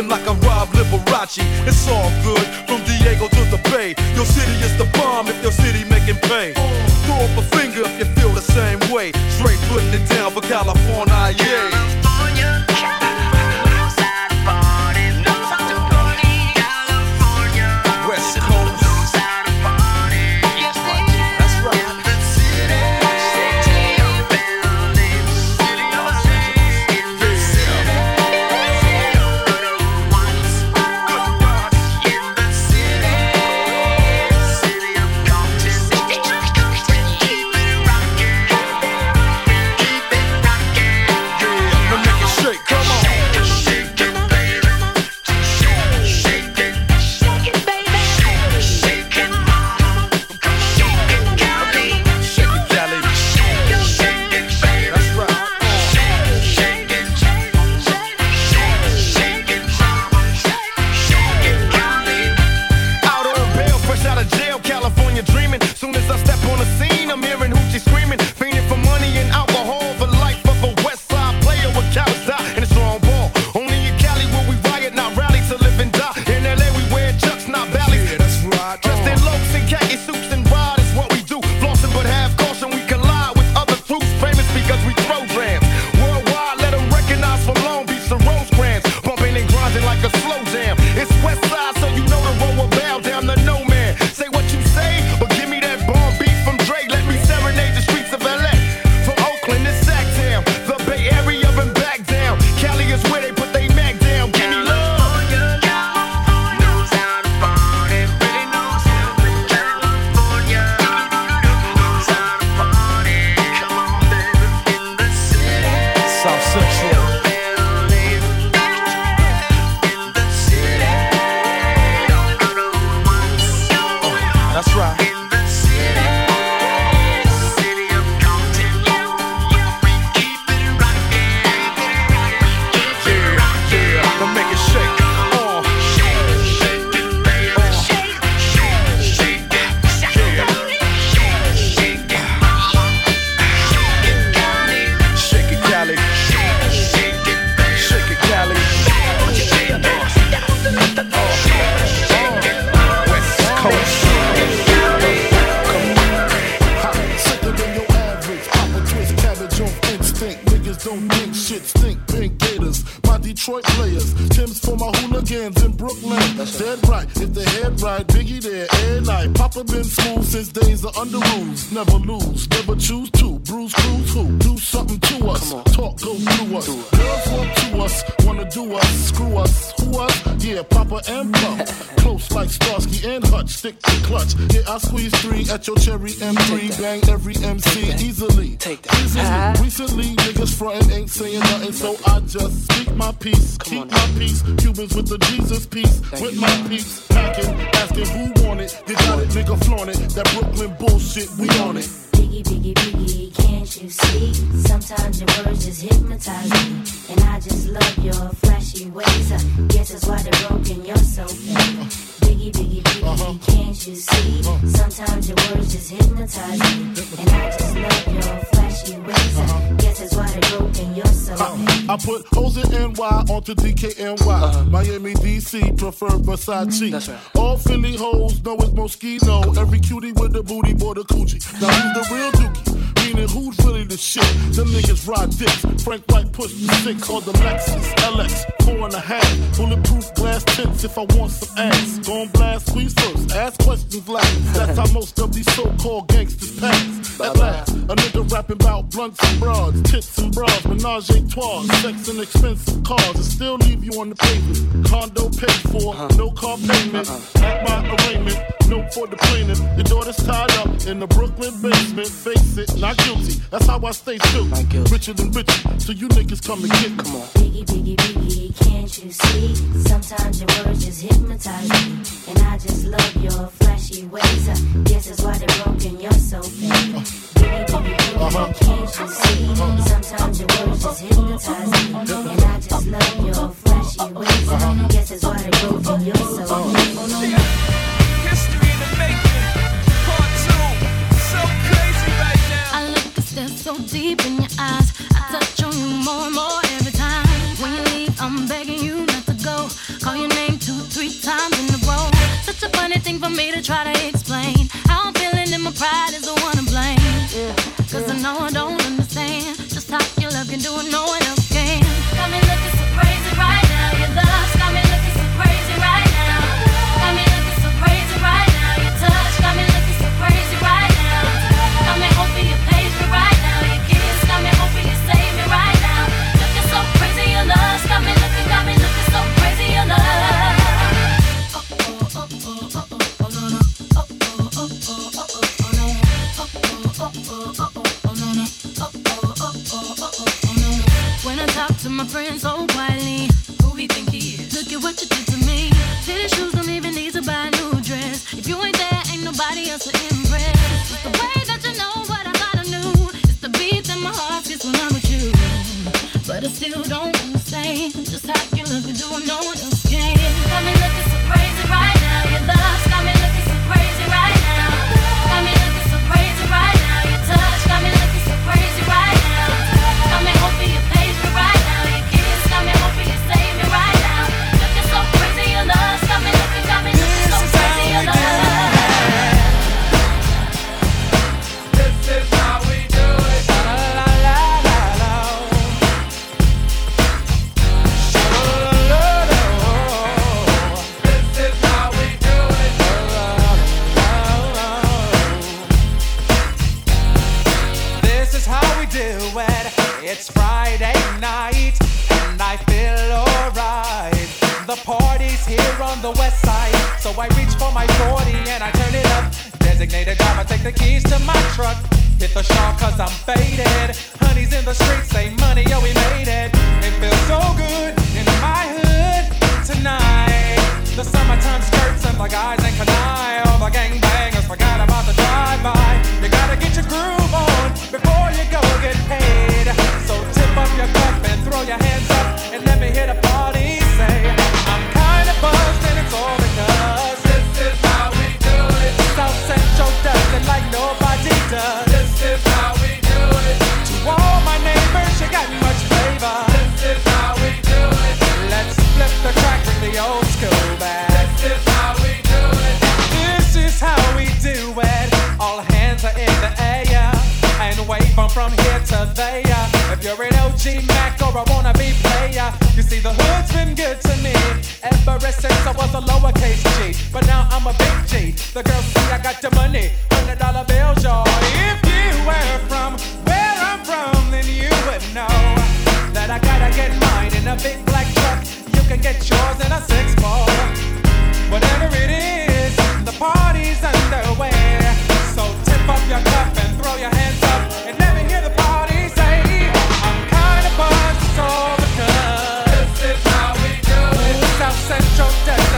looking 0.00 0.10
like 0.10 0.26
I'm 0.28 0.40
Rob 0.40 0.68
Liberace. 0.70 1.42
It's 1.66 1.88
all 1.88 2.10
good 2.24 2.46
from 2.66 2.82
Diego 2.84 3.28
to 3.28 3.42
the 3.50 3.60
Bay. 3.70 3.94
Your 4.14 4.24
city 4.24 4.52
is 4.64 4.76
the 4.78 4.88
bomb 4.98 5.28
if 5.28 5.42
your 5.42 5.52
city 5.52 5.84
making 5.84 6.16
pay. 6.28 6.52
Throw 7.04 7.16
up 7.16 7.38
a 7.38 7.42
finger 7.56 7.82
if 7.84 7.98
you 7.98 8.06
feel 8.16 8.30
the 8.30 8.40
same 8.40 8.80
way. 8.92 9.12
Straight 9.36 9.58
putting 9.68 9.92
it 9.92 10.08
down 10.08 10.32
for 10.32 10.40
California, 10.40 11.34
yeah. 11.38 11.59
Prefer 226.50 226.66
Versace. 226.66 227.08
Mm-hmm. 227.08 227.38
All 227.38 227.56
Philly 227.56 227.96
hoes 227.96 228.42
know 228.44 228.56
it's 228.56 228.70
Moschino. 228.70 229.56
Every 229.56 229.80
cutie 229.80 230.12
with 230.12 230.32
the 230.32 230.42
booty, 230.42 230.74
boy, 230.74 230.94
the 230.94 231.02
coochie. 231.02 231.40
Now 231.60 231.68
who's 231.68 232.08
the 232.08 232.14
real 232.14 232.32
dookie? 232.32 233.04
Meaning 233.04 233.28
who's 233.28 233.58
really 233.64 233.84
the 233.84 233.96
shit? 233.96 234.22
Them 234.54 234.68
niggas 234.68 235.06
ride 235.06 235.30
dicks. 235.30 235.82
Frank 235.84 236.04
White 236.08 236.32
push 236.32 236.52
the 236.52 236.72
six 236.74 237.08
or 237.08 237.20
the 237.20 237.32
Lexus 237.32 237.94
LX. 237.96 238.59
Four 238.64 238.86
and 238.86 238.94
a 238.94 239.00
half. 239.00 239.56
Bulletproof 239.56 240.14
glass 240.14 240.44
tints 240.44 240.84
if 240.84 240.96
I 240.98 241.04
want 241.16 241.32
some 241.32 241.58
ass. 241.58 241.98
Gon' 241.98 242.28
blast 242.28 242.68
squeeze 242.68 242.94
first. 242.94 243.32
Ask 243.32 243.60
questions 243.62 244.08
last. 244.08 244.54
That's 244.54 244.78
how 244.78 244.92
most 244.92 245.18
of 245.18 245.32
these 245.34 245.50
so-called 245.54 246.08
gangsters 246.08 246.58
pass. 246.58 247.20
At 247.20 247.36
last, 247.36 247.68
a 247.70 247.94
nigga 247.94 248.30
rapping 248.32 248.56
about 248.56 248.90
blunts 248.90 249.22
and 249.22 249.40
broads, 249.40 249.82
tits 249.82 250.16
and 250.18 250.34
bras, 250.34 250.64
menage 250.64 251.10
a 251.10 251.20
trois, 251.28 251.62
sex 251.82 252.08
and 252.08 252.18
expensive 252.20 252.82
cars, 252.82 253.14
and 253.14 253.24
still 253.24 253.56
leave 253.56 253.84
you 253.84 254.00
on 254.00 254.08
the 254.08 254.14
pavement. 254.14 254.86
Condo 254.86 255.28
paid 255.28 255.60
for, 255.70 255.94
uh-huh. 255.94 256.08
no 256.16 256.30
car 256.30 256.56
payment. 256.56 257.10
Uh-uh. 257.10 257.44
At 257.44 257.68
my 257.68 257.94
arraignment, 257.94 258.38
no 258.68 258.88
for 258.90 259.06
the 259.06 259.16
plaintiff. 259.16 259.60
Your 259.76 259.84
daughter's 259.84 260.16
tied 260.16 260.50
up 260.52 260.68
in 260.86 260.98
the 260.98 261.06
Brooklyn 261.08 261.60
basement. 261.60 262.08
Face 262.08 262.56
it, 262.56 262.74
not 262.78 262.96
guilty. 262.98 263.34
That's 263.50 263.66
how 263.66 263.84
I 263.84 263.90
stay 263.90 264.16
still. 264.18 264.46
Richer 264.90 265.12
than 265.12 265.30
richer, 265.32 265.78
so 265.78 265.92
you 265.92 266.08
niggas 266.08 266.42
come 266.46 266.62
and 266.64 266.72
get. 266.72 267.04
Come 267.04 267.16
on. 267.16 267.28
Biggie, 267.36 267.64
biggie, 267.66 267.96
biggie, 267.96 268.49
can't 268.52 269.04
you 269.04 269.10
see? 269.10 269.54
Sometimes 269.88 270.40
your 270.40 270.48
words 270.64 270.84
just 270.84 271.02
hypnotize 271.02 271.68
me. 271.68 272.02
And 272.28 272.38
I 272.40 272.58
just 272.58 272.84
love 272.86 273.16
your 273.16 273.46
flashy 273.58 274.06
ways. 274.06 274.48
I 274.48 274.54
guess 274.84 275.06
that's 275.08 275.22
why 275.22 275.38
they're 275.38 275.64
broken, 275.64 276.00
you're 276.00 276.12
so 276.12 276.42
fake. 276.42 276.70
Biggie, 276.70 277.66
biggie, 277.66 277.96
biggie, 278.18 278.54
can't 278.60 278.98
you 278.98 279.08
see? 279.08 279.54
Sometimes 279.88 280.40
your 280.40 280.48
words 280.66 280.82
just 280.82 281.00
hypnotize 281.00 281.70
me. 281.70 281.94
And 282.00 282.42
I 282.42 282.60
just 282.60 282.86
love 282.86 283.26
your 283.26 283.48
flashy 283.50 284.12
ways. 284.12 284.48
I 284.48 284.88
guess 284.88 285.08
that's 285.10 285.24
why 285.24 285.36
they're 285.38 285.70
broken, 285.70 286.06
you're 286.06 286.16
so 286.16 286.44
fake. 286.46 287.38
History 288.26 288.70
in 288.72 288.78
the 288.80 288.88
making. 288.98 289.46
Part 290.06 290.30
two. 290.44 290.64
So 291.30 291.40
crazy 291.66 292.10
right 292.24 292.42
now. 292.50 292.78
I 292.78 292.80
look 292.88 293.18
a 293.18 293.22
step 293.22 293.50
so 293.50 293.78
deep 293.86 294.24
in 294.26 294.34
your 294.36 294.52
eyes. 294.58 294.88
I 295.14 295.20
touch 295.32 295.62
on 295.62 295.72
you 295.72 295.88
more 296.04 296.26
and 296.26 296.34
more 296.34 296.60
every 296.64 296.92
time. 296.92 296.99
When 298.20 298.32
you 298.32 298.38
leave, 298.38 298.42
I'm 298.42 298.48
begging 298.48 298.84
you 298.84 299.06
not 299.06 299.26
to 299.26 299.34
go. 299.44 299.68
Call 300.00 300.16
your 300.16 300.28
name 300.28 300.58
two, 300.58 300.78
three 300.88 301.12
times 301.20 301.58
in 301.58 301.74
a 301.74 301.78
row. 301.86 302.10
Such 302.42 302.62
a 302.62 302.68
funny 302.76 302.98
thing 302.98 303.18
for 303.18 303.30
me 303.30 303.52
to 303.52 303.62
try 303.62 303.92
to 303.92 304.08
explain 304.08 304.68
how 304.86 305.08
I'm 305.08 305.14
feeling 305.14 305.52
and 305.52 305.62
my 305.62 305.72
pride 305.72 306.12
is 306.14 306.22
the 306.22 306.34
one 306.42 306.56
to 306.56 306.64
blame. 306.64 306.98
Cause 307.90 308.08
I 308.10 308.16
know 308.20 308.38
I 308.38 308.50
don't 308.50 308.84
understand 308.86 309.56
just 309.68 309.90
how 309.90 310.00
your 310.20 310.30
love 310.30 310.48
can 310.48 310.60
do 310.60 310.72
it, 310.80 310.90
no 310.90 311.19
to 341.90 341.96
my 341.96 342.06
friends 342.06 342.42
so 342.42 342.66
quietly, 342.68 343.28
who 343.62 343.74
he 343.74 343.86
think 343.86 344.10
he 344.10 344.34
is? 344.34 344.54
Look 344.54 344.72
at 344.72 344.82
what 344.82 345.00
you 345.02 345.08
did 345.08 345.26
to 345.26 345.38
me. 345.46 345.70
Fitted 346.02 346.30
shoes 346.30 346.52
don't 346.52 346.68
even 346.68 346.94
need 346.94 347.12
to 347.14 347.22
buy 347.22 347.48
a 347.48 347.50
new 347.50 347.80
dress. 347.82 348.32
If 348.32 348.46
you 348.46 348.56
ain't 348.62 348.76
there, 348.76 349.02
ain't 349.10 349.24
nobody 349.24 349.70
else 349.70 349.84
to 349.88 349.92
impress. 350.14 351.02
The 351.02 351.10
way 351.18 351.36
that 351.50 351.60
you 351.66 351.74
know 351.80 351.94
what 352.10 352.24
I 352.26 352.32
thought 352.40 352.58
I 352.62 352.66
knew. 352.70 352.92
It's 353.26 353.40
the 353.40 353.50
beat 353.58 353.84
that 353.86 353.98
my 353.98 354.12
heart 354.14 354.44
gets 354.44 354.64
when 354.64 354.76
I'm 354.76 354.94
with 354.94 355.10
you. 355.10 355.32
But 356.28 356.44
I 356.44 356.48
still 356.48 356.82
don't 356.84 357.16
understand 357.24 357.92
just 358.06 358.26
how 358.26 358.56
you 358.56 358.64
look 358.70 358.84
do 358.84 359.06
what 359.10 359.26
no 359.26 359.38
one 359.38 359.58
else 359.58 359.79
you're 460.16 460.26
an 460.26 460.34
OG 460.34 460.86
Mac 460.88 461.22
or 461.22 461.30
a 461.38 461.44
wannabe 461.44 461.94
player, 462.02 462.50
you 462.74 462.82
see 462.82 462.98
the 462.98 463.12
hood's 463.12 463.52
been 463.52 463.74
good 463.74 464.00
to 464.00 464.14
me 464.22 464.34
ever 464.82 465.30
since 465.30 465.66
I 465.66 465.72
was 465.72 465.94
a 465.94 466.00
lowercase 466.00 466.64
G. 466.76 466.98
But 467.12 467.26
now 467.26 467.46
I'm 467.50 467.66
a 467.66 467.74
big 467.78 467.96
G. 468.10 468.32
The 468.54 468.62
girls 468.62 468.84
see 468.84 469.06
I 469.12 469.18
got 469.22 469.40
the 469.40 469.54
money, 469.54 469.90
hundred 470.10 470.38
dollar 470.38 470.64
bills, 470.64 471.04
y'all. 471.04 471.26
If 471.54 471.78
you 471.86 472.10
were 472.26 472.58
from 472.66 472.98
where 473.28 473.54
I'm 473.68 473.84
from, 473.84 474.30
then 474.32 474.46
you 474.46 474.70
would 474.90 475.04
know 475.14 475.30
that 476.16 476.28
I 476.30 476.38
gotta 476.38 476.74
get 476.74 476.90
mine 476.98 477.32
in 477.38 477.46
a 477.46 477.56
big 477.62 477.78
black 477.86 478.08
truck. 478.18 478.42
You 478.74 478.82
can 478.90 479.00
get 479.00 479.18
yours 479.30 479.58
in 479.64 479.70
a 479.70 479.80
six 479.86 480.14
ball. 480.18 480.48
Whatever 481.54 481.86
it 481.94 482.10
is, 482.10 482.74
the 483.06 483.14
party's 483.18 483.82
underway. 483.84 484.50
So 485.36 485.44
tip 485.68 485.84
up 485.86 486.02
your 486.10 486.22
cup 486.32 486.50
and 486.58 486.70
throw 486.82 486.96
your 486.96 487.14
hands 487.14 487.42
up 487.44 487.49
South 495.20 495.44
Central 495.44 495.69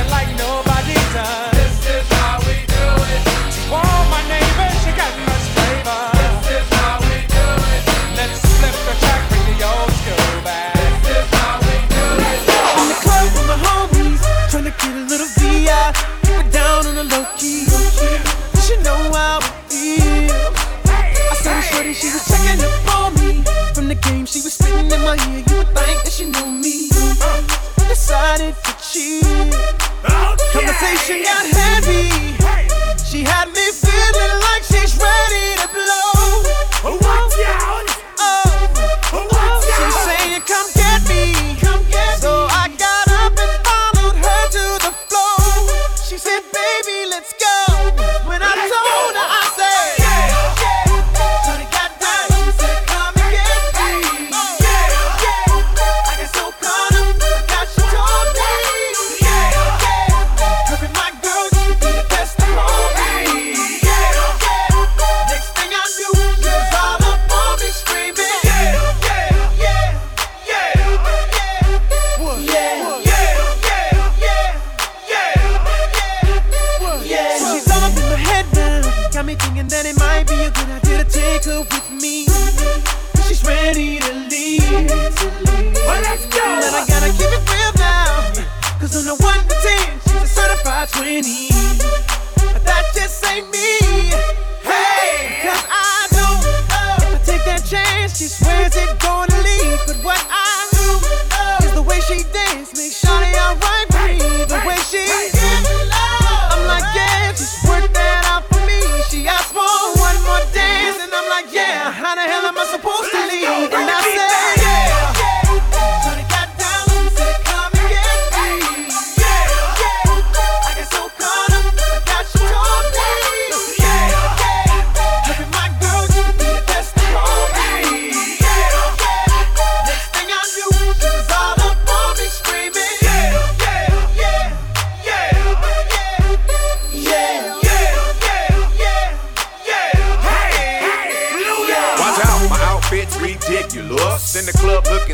thinking 79.43 79.69
that 79.69 79.87
it 79.87 79.99
might 79.99 80.27
be 80.31 80.39
a 80.47 80.51
good 80.51 80.71
idea 80.71 81.03
to 81.03 81.09
take 81.11 81.45
her 81.45 81.61
with 81.61 81.89
me. 81.91 82.27
She's 83.27 83.43
ready 83.43 83.99
to 83.99 84.13
leave. 84.31 84.63
Well, 85.83 86.01
let's 86.07 86.27
go. 86.31 86.43
And 86.43 86.75
I 86.75 86.87
gotta 86.87 87.11
keep 87.11 87.31
it 87.31 87.43
real 87.51 87.73
now. 87.79 88.31
Cause 88.79 88.95
on 88.95 89.05
the 89.05 89.17
1 89.19 89.35
to 89.51 89.57
10, 89.59 90.01
she's 90.07 90.23
a 90.23 90.27
certified 90.27 90.89
20. 90.95 91.51
But 92.55 92.63
that 92.65 92.85
just 92.95 93.25
ain't 93.27 93.51
me. 93.51 94.15
Hey! 94.63 95.43
Cause 95.43 95.65
I 95.71 96.07
don't 96.15 96.43
know. 96.71 97.03
If 97.03 97.15
I 97.15 97.21
take 97.27 97.45
that 97.47 97.63
chance, 97.67 98.19
she 98.19 98.27
swears 98.31 98.75
it's 98.77 98.95
gonna 99.03 99.39
leave. 99.43 99.81
But 99.87 99.99
what 100.07 100.23
I 100.31 100.71
do 100.71 101.67
is 101.67 101.73
the 101.75 101.83
way 101.83 102.01
she 102.01 102.23
dance 102.31 102.75
makes 102.79 103.03
Shawty 103.03 103.35
alright. 103.43 103.89
The 104.49 104.59
way 104.67 104.79
she 104.87 105.42
supposed 112.73 113.11
to 113.13 113.22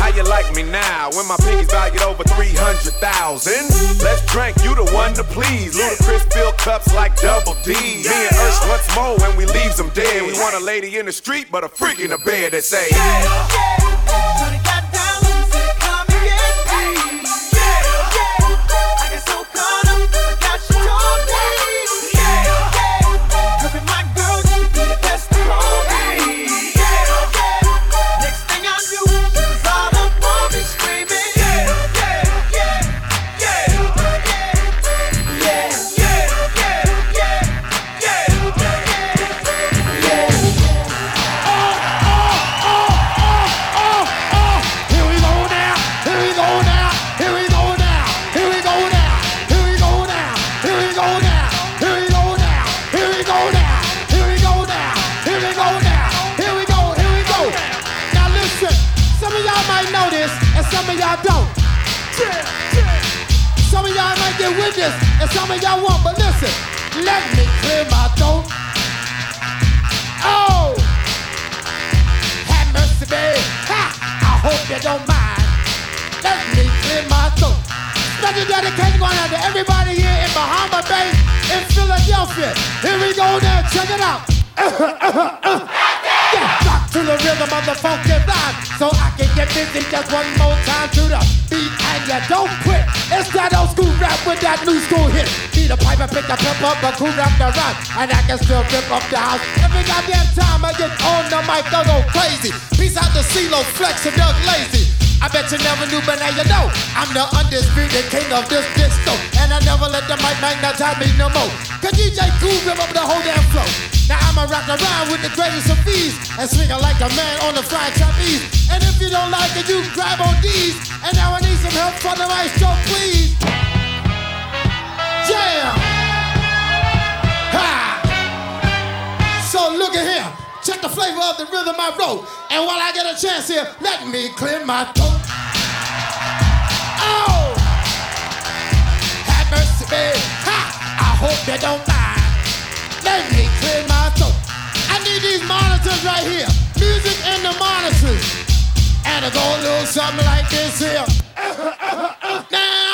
How 0.00 0.08
you 0.08 0.24
like 0.24 0.48
me 0.56 0.62
now 0.62 1.10
when 1.12 1.28
my 1.28 1.36
pinkies 1.36 1.70
valued 1.70 2.00
over 2.02 2.24
300,000? 2.24 3.52
Let's 4.02 4.24
drink, 4.32 4.56
you 4.64 4.74
the 4.74 4.90
one 4.94 5.12
to 5.14 5.22
please. 5.22 5.76
Ludacris 5.76 6.32
fill 6.32 6.52
cups 6.52 6.92
like 6.94 7.14
double 7.16 7.54
D. 7.62 7.74
Me 7.74 8.08
and 8.08 8.36
Ursh 8.40 8.68
once 8.68 8.96
more 8.96 9.18
when 9.18 9.36
we 9.36 9.44
leaves 9.44 9.76
them 9.76 9.90
dead. 9.90 10.22
We 10.22 10.32
want 10.32 10.54
a 10.56 10.64
lady 10.64 10.96
in 10.96 11.04
the 11.04 11.12
street, 11.12 11.48
but 11.52 11.64
a 11.64 11.68
freak 11.68 12.00
in 12.00 12.08
the 12.08 12.18
bed 12.18 12.52
that 12.52 12.64
say, 12.64 12.88
yeah. 12.90 13.79
folk. 132.10 132.26
And 132.50 132.66
while 132.66 132.78
I 132.78 132.90
get 132.92 133.06
a 133.06 133.14
chance 133.14 133.48
here, 133.48 133.66
let 133.80 134.06
me 134.08 134.28
clear 134.30 134.64
my 134.64 134.84
throat. 134.92 135.20
Oh! 136.98 137.54
Have 139.30 139.48
mercy, 139.50 139.86
baby. 139.86 140.18
Ha! 140.46 140.58
I 140.98 141.10
hope 141.22 141.40
they 141.46 141.58
don't 141.58 141.82
mind. 141.86 142.30
Let 143.06 143.22
me 143.30 143.46
clear 143.62 143.82
my 143.86 144.10
throat. 144.18 144.34
I 144.90 144.98
need 145.06 145.22
these 145.22 145.44
monitors 145.46 146.02
right 146.04 146.26
here. 146.26 146.50
Music 146.78 147.18
in 147.32 147.40
the 147.46 147.54
monitors. 147.58 148.26
And 149.06 149.24
it's 149.24 149.34
go 149.34 149.42
a 149.42 149.58
little 149.62 149.86
something 149.86 150.26
like 150.26 150.48
this 150.50 150.78
here. 150.78 151.06
now, 152.50 152.89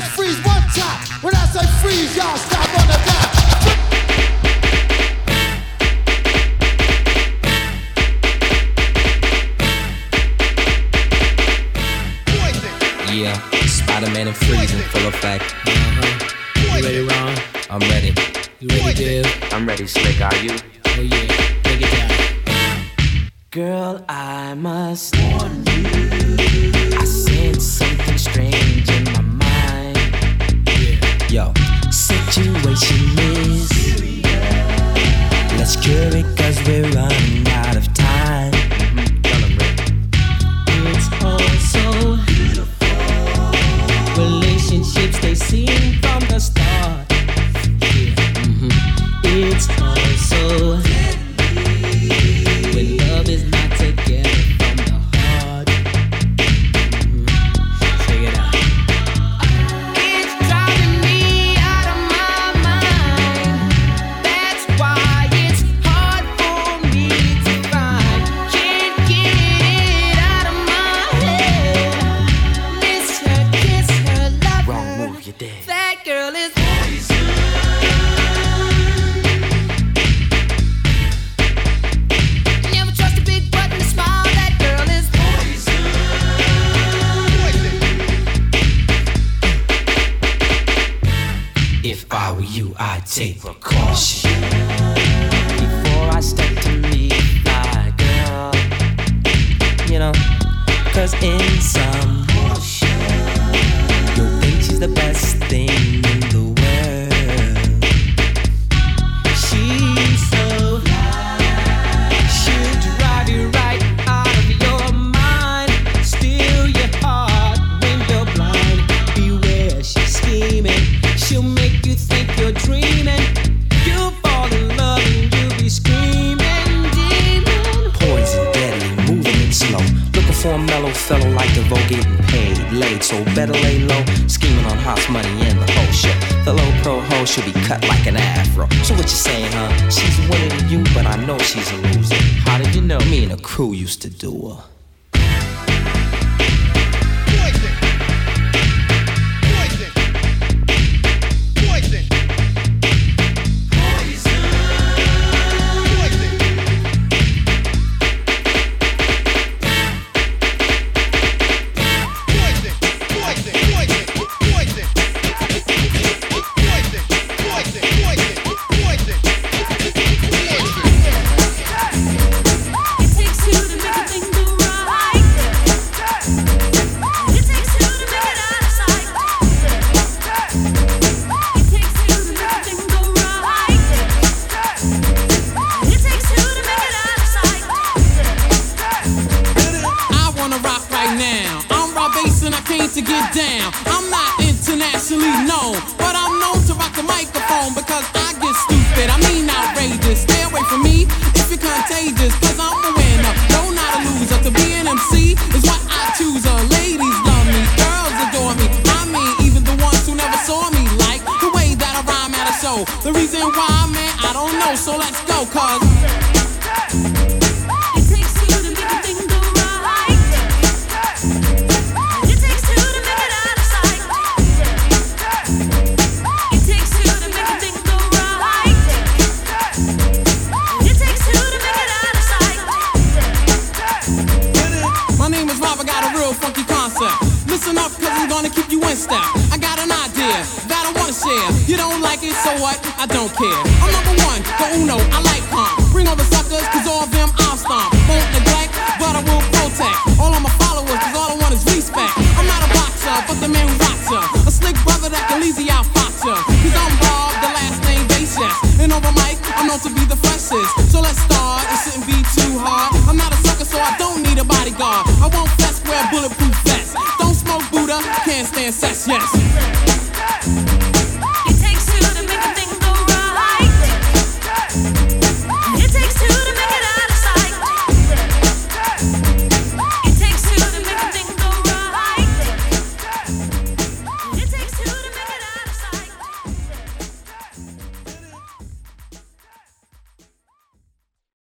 freeze 0.00 0.38
one 0.44 0.62
time. 0.74 1.00
When 1.20 1.34
I 1.34 1.44
say 1.46 1.66
freeze, 1.82 2.16
y'all 2.16 2.36
stop 2.36 2.68
on 2.80 2.86
the 2.88 2.98
dime. 3.06 3.42
Yeah, 13.12 13.36
Spider-Man 13.66 14.28
and 14.28 14.36
freezing, 14.36 14.80
full 14.88 15.06
effect. 15.08 15.44
Uh-huh. 15.66 16.28
You 16.56 16.82
ready, 16.82 17.00
Ron? 17.06 17.36
I'm 17.68 17.80
ready. 17.90 18.14
You 18.60 18.68
ready, 18.68 18.94
Div? 18.94 19.52
I'm 19.52 19.66
ready, 19.66 19.86
Slick. 19.86 20.20
Are 20.20 20.34
you? 20.36 20.56
Oh 20.86 21.00
yeah, 21.02 21.60
Take 21.62 21.82
it 21.82 21.90
down. 21.90 23.30
Girl, 23.50 24.04
I 24.08 24.54
must 24.54 25.14
warn 25.18 25.66
you. 25.66 25.71